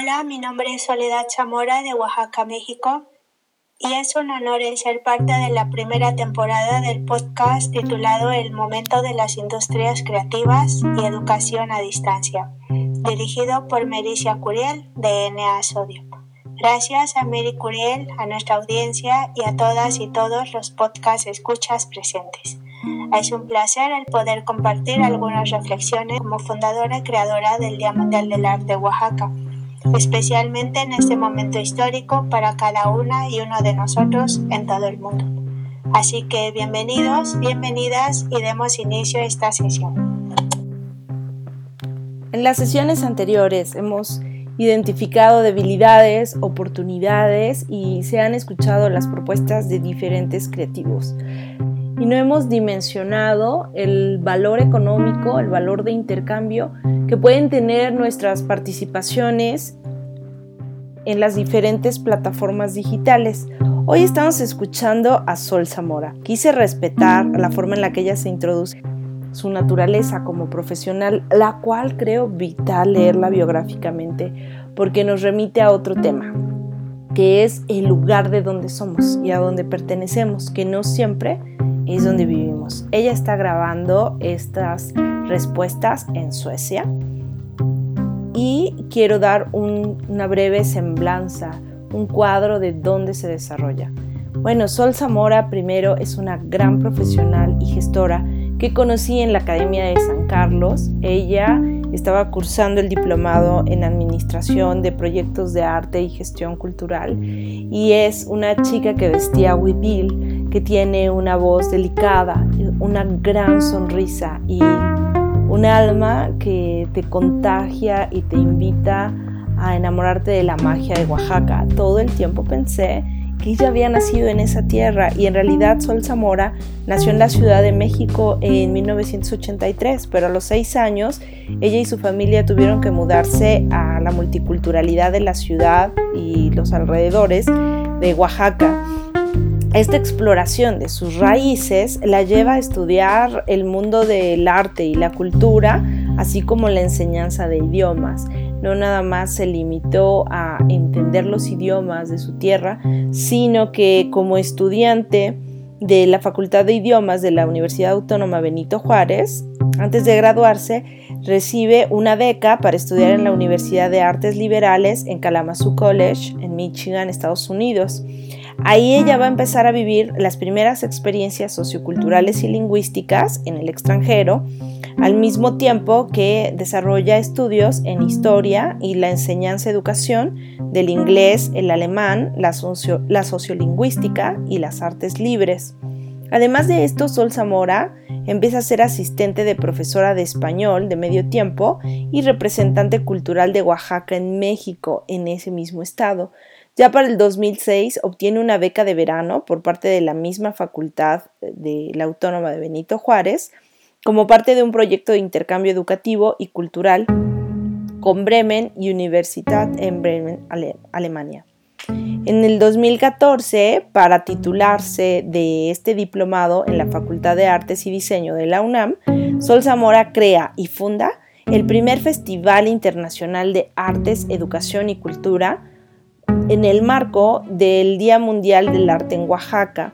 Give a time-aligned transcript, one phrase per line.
[0.00, 3.02] Hola, mi nombre es Soledad Zamora de Oaxaca, México,
[3.78, 9.02] y es un honor ser parte de la primera temporada del podcast titulado El momento
[9.02, 16.02] de las industrias creativas y educación a distancia, dirigido por Mericia Curiel de NA Sodio.
[16.58, 21.84] Gracias a Mary Curiel, a nuestra audiencia y a todas y todos los podcast escuchas
[21.84, 22.58] presentes.
[23.12, 28.30] Es un placer el poder compartir algunas reflexiones como fundadora y creadora del Día Mundial
[28.30, 29.30] del Arte Oaxaca
[29.94, 34.98] especialmente en este momento histórico para cada una y uno de nosotros en todo el
[34.98, 35.24] mundo.
[35.92, 40.10] Así que bienvenidos, bienvenidas y demos inicio a esta sesión.
[42.32, 44.20] En las sesiones anteriores hemos
[44.56, 51.14] identificado debilidades, oportunidades y se han escuchado las propuestas de diferentes creativos.
[52.00, 56.72] Y no hemos dimensionado el valor económico, el valor de intercambio
[57.06, 59.76] que pueden tener nuestras participaciones
[61.04, 63.48] en las diferentes plataformas digitales.
[63.84, 66.14] Hoy estamos escuchando a Sol Zamora.
[66.22, 68.82] Quise respetar la forma en la que ella se introduce,
[69.32, 74.32] su naturaleza como profesional, la cual creo vital leerla biográficamente
[74.74, 76.32] porque nos remite a otro tema,
[77.12, 81.40] que es el lugar de donde somos y a donde pertenecemos, que no siempre
[81.86, 82.86] es donde vivimos.
[82.92, 84.92] Ella está grabando estas
[85.26, 86.84] respuestas en Suecia
[88.34, 91.50] y quiero dar una breve semblanza,
[91.92, 93.90] un cuadro de dónde se desarrolla.
[94.34, 98.24] Bueno, Sol Zamora primero es una gran profesional y gestora
[98.58, 100.90] que conocí en la Academia de San Carlos.
[101.02, 101.60] Ella
[101.92, 108.26] estaba cursando el diplomado en Administración de Proyectos de Arte y Gestión Cultural y es
[108.28, 112.46] una chica que vestía huipil, que tiene una voz delicada,
[112.78, 119.12] una gran sonrisa y un alma que te contagia y te invita
[119.58, 121.66] a enamorarte de la magia de Oaxaca.
[121.76, 123.04] Todo el tiempo pensé
[123.42, 126.54] que ella había nacido en esa tierra y en realidad Sol Zamora
[126.86, 131.20] nació en la Ciudad de México en 1983, pero a los seis años
[131.60, 136.72] ella y su familia tuvieron que mudarse a la multiculturalidad de la ciudad y los
[136.72, 138.84] alrededores de Oaxaca.
[139.72, 145.12] Esta exploración de sus raíces la lleva a estudiar el mundo del arte y la
[145.12, 145.84] cultura,
[146.18, 148.26] así como la enseñanza de idiomas.
[148.62, 152.80] No nada más se limitó a entender los idiomas de su tierra,
[153.12, 155.38] sino que como estudiante
[155.80, 159.44] de la Facultad de Idiomas de la Universidad Autónoma Benito Juárez,
[159.78, 160.84] antes de graduarse,
[161.22, 166.56] recibe una beca para estudiar en la Universidad de Artes Liberales en Kalamazoo College, en
[166.56, 168.04] Michigan, Estados Unidos.
[168.64, 173.68] Ahí ella va a empezar a vivir las primeras experiencias socioculturales y lingüísticas en el
[173.68, 174.44] extranjero,
[174.98, 180.36] al mismo tiempo que desarrolla estudios en historia y la enseñanza-educación
[180.72, 182.52] del inglés, el alemán, la,
[183.08, 185.74] la sociolingüística y las artes libres.
[186.30, 187.96] Además de esto, Sol Zamora
[188.26, 193.62] empieza a ser asistente de profesora de español de medio tiempo y representante cultural de
[193.62, 196.30] Oaxaca en México, en ese mismo estado,
[196.80, 201.24] ya para el 2006 obtiene una beca de verano por parte de la misma facultad
[201.42, 203.52] de la Autónoma de Benito Juárez,
[204.02, 207.04] como parte de un proyecto de intercambio educativo y cultural
[208.00, 210.46] con Bremen Universität en Bremen,
[210.90, 211.44] Alemania.
[211.88, 218.34] En el 2014, para titularse de este diplomado en la Facultad de Artes y Diseño
[218.34, 218.96] de la UNAM,
[219.38, 225.69] Sol Zamora crea y funda el primer Festival Internacional de Artes, Educación y Cultura,
[226.48, 229.92] en el marco del Día Mundial del Arte en Oaxaca.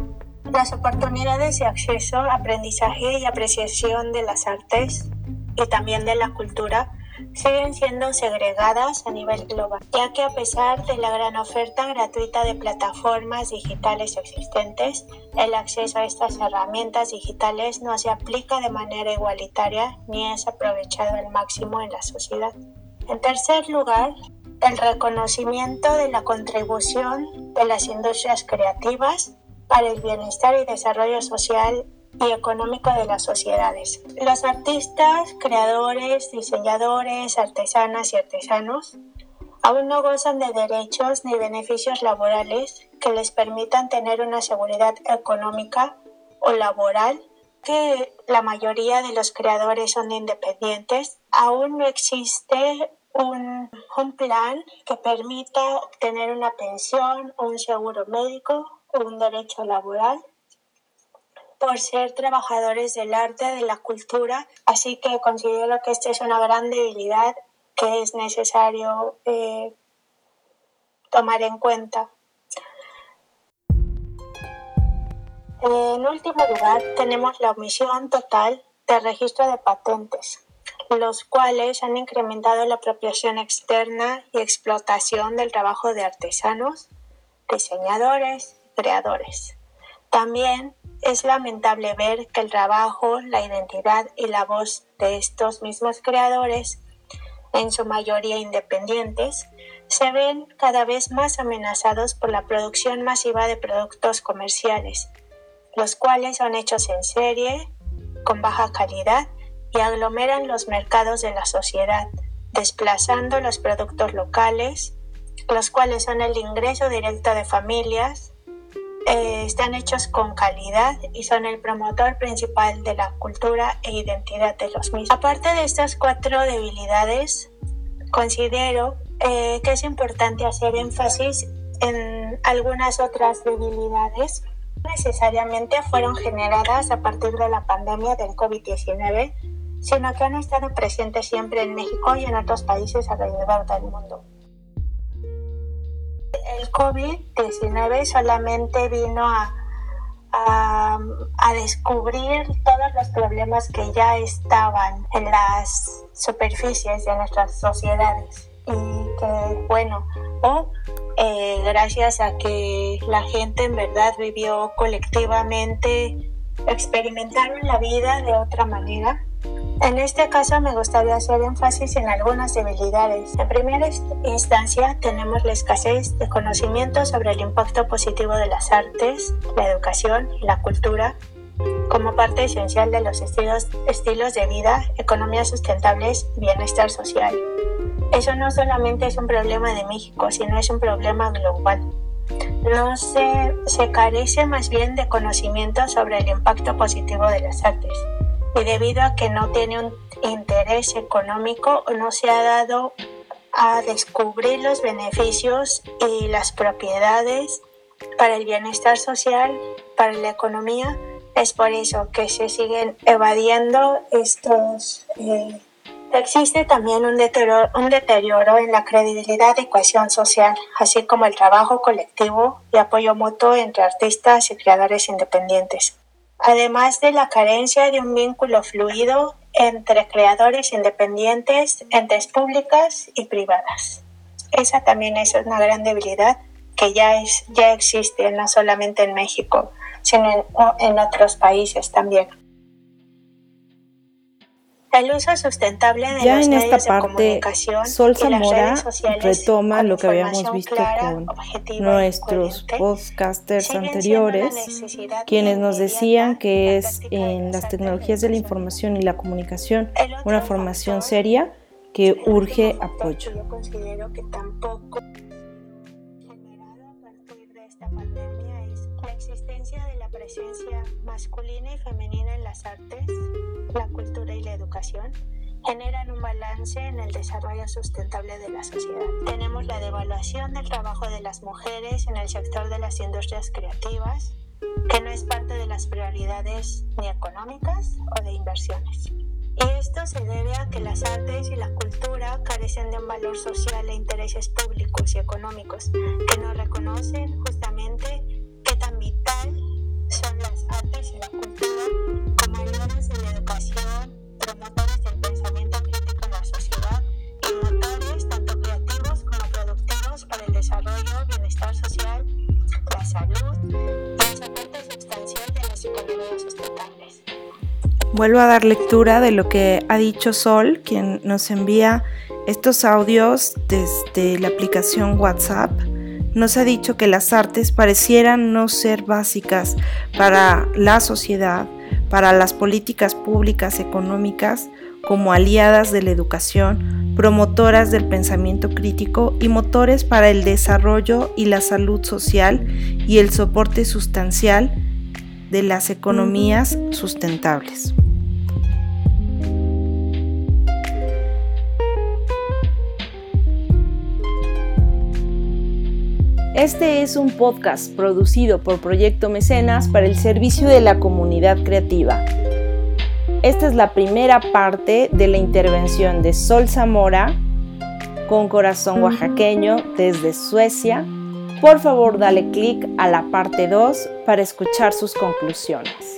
[0.52, 5.09] las oportunidades de acceso, aprendizaje y apreciación de las artes
[5.57, 6.92] y también de la cultura
[7.35, 12.45] siguen siendo segregadas a nivel global, ya que a pesar de la gran oferta gratuita
[12.45, 19.12] de plataformas digitales existentes, el acceso a estas herramientas digitales no se aplica de manera
[19.12, 22.54] igualitaria ni es aprovechado al máximo en la sociedad.
[23.09, 24.14] En tercer lugar,
[24.61, 31.85] el reconocimiento de la contribución de las industrias creativas para el bienestar y desarrollo social
[32.21, 34.02] y económico de las sociedades.
[34.21, 38.97] Los artistas, creadores, diseñadores, artesanas y artesanos
[39.62, 45.97] aún no gozan de derechos ni beneficios laborales que les permitan tener una seguridad económica
[46.40, 47.23] o laboral,
[47.62, 51.21] que la mayoría de los creadores son independientes.
[51.31, 59.19] Aún no existe un, un plan que permita obtener una pensión, un seguro médico un
[59.19, 60.23] derecho laboral
[61.62, 66.40] por ser trabajadores del arte, de la cultura, así que considero que esta es una
[66.40, 67.37] gran debilidad
[67.76, 69.73] que es necesario eh,
[71.09, 72.11] tomar en cuenta.
[75.61, 80.45] En último lugar, tenemos la omisión total del registro de patentes,
[80.90, 86.88] los cuales han incrementado la apropiación externa y explotación del trabajo de artesanos,
[87.49, 89.57] diseñadores creadores.
[90.11, 96.00] También es lamentable ver que el trabajo, la identidad y la voz de estos mismos
[96.02, 96.78] creadores,
[97.52, 99.47] en su mayoría independientes,
[99.88, 105.11] se ven cada vez más amenazados por la producción masiva de productos comerciales,
[105.76, 107.68] los cuales son hechos en serie,
[108.25, 109.28] con baja calidad
[109.73, 112.09] y aglomeran los mercados de la sociedad,
[112.52, 114.94] desplazando los productos locales,
[115.49, 118.31] los cuales son el ingreso directo de familias,
[119.06, 124.56] eh, están hechos con calidad y son el promotor principal de la cultura e identidad
[124.56, 125.11] de los mismos.
[125.11, 127.50] Aparte de estas cuatro debilidades,
[128.11, 131.47] considero eh, que es importante hacer énfasis
[131.80, 134.44] en algunas otras debilidades
[134.85, 139.35] necesariamente fueron generadas a partir de la pandemia del COVID-19,
[139.80, 144.25] sino que han estado presentes siempre en México y en otros países alrededor del mundo.
[146.58, 149.54] El COVID-19 solamente vino a,
[150.32, 158.72] a, descubrir todos los problemas que ya estaban en las superficies de nuestras sociedades y
[158.72, 160.06] que bueno,
[160.42, 160.70] o
[161.16, 166.30] eh, gracias a que la gente en verdad vivió colectivamente,
[166.66, 169.24] experimentaron la vida de otra manera.
[169.82, 173.36] En este caso me gustaría hacer énfasis en algunas debilidades.
[173.36, 173.88] En primera
[174.22, 180.28] instancia tenemos la escasez de conocimiento sobre el impacto positivo de las artes, la educación
[180.40, 181.16] y la cultura
[181.88, 187.34] como parte esencial de los estilos, de vida, economías sustentables y bienestar social.
[188.12, 191.80] Eso no solamente es un problema de México, sino es un problema global.
[192.62, 197.92] No se, se carece más bien de conocimiento sobre el impacto positivo de las artes
[198.54, 202.92] y debido a que no tiene un interés económico no se ha dado
[203.52, 207.62] a descubrir los beneficios y las propiedades
[208.18, 209.59] para el bienestar social,
[209.97, 210.99] para la economía.
[211.35, 215.61] Es por eso que se siguen evadiendo estos eh,
[216.12, 222.61] Existe también un deterioro, en la credibilidad y cohesión social, así como el trabajo colectivo
[222.71, 225.97] y apoyo mutuo entre artistas y creadores independientes,
[226.42, 234.02] además de la carencia de un vínculo fluido entre creadores independientes, entes públicas y privadas.
[234.52, 236.38] Esa también es una gran debilidad
[236.76, 239.72] que ya, es, ya existe no solamente en México,
[240.02, 240.46] sino
[240.78, 242.28] en otros países también.
[244.92, 247.40] El uso sustentable de ya los en esta parte,
[247.87, 248.75] Sol Zamora
[249.22, 251.26] retoma lo que habíamos visto clara, con
[251.80, 254.82] nuestros podcasters anteriores,
[255.26, 259.90] quienes nos decían que es en las tecnologías de la información y la comunicación
[260.26, 261.54] una formación seria
[261.94, 263.32] que urge apoyo.
[263.34, 265.00] Yo considero que tampoco
[266.28, 268.31] generado a partir de esta pandemia
[270.34, 273.06] presencia masculina y femenina en las artes,
[273.74, 275.12] la cultura y la educación
[275.66, 279.06] generan un balance en el desarrollo sustentable de la sociedad.
[279.26, 284.34] Tenemos la devaluación del trabajo de las mujeres en el sector de las industrias creativas,
[284.88, 289.12] que no es parte de las prioridades ni económicas o de inversiones.
[289.12, 293.36] Y esto se debe a que las artes y la cultura carecen de un valor
[293.36, 298.31] social e intereses públicos y económicos que no reconocen justamente
[300.12, 301.85] son las artes y la cultura
[302.42, 307.02] como aliadas en la educación, promotores del pensamiento crítico en la sociedad
[307.42, 312.26] y motores tanto creativos como productivos para el desarrollo, bienestar social,
[312.90, 317.23] la salud y el soporte sustancial de las economías sustentables.
[318.12, 322.04] Vuelvo a dar lectura de lo que ha dicho Sol, quien nos envía
[322.47, 325.71] estos audios desde la aplicación WhatsApp.
[326.35, 329.76] Nos ha dicho que las artes parecieran no ser básicas
[330.16, 331.66] para la sociedad,
[332.09, 334.69] para las políticas públicas económicas,
[335.07, 341.47] como aliadas de la educación, promotoras del pensamiento crítico y motores para el desarrollo y
[341.47, 342.66] la salud social
[343.07, 344.73] y el soporte sustancial
[345.50, 347.95] de las economías sustentables.
[356.54, 362.23] Este es un podcast producido por Proyecto Mecenas para el servicio de la comunidad creativa.
[363.42, 367.35] Esta es la primera parte de la intervención de Sol Zamora
[368.28, 371.06] con corazón oaxaqueño desde Suecia.
[371.62, 376.12] Por favor, dale clic a la parte 2 para escuchar sus conclusiones.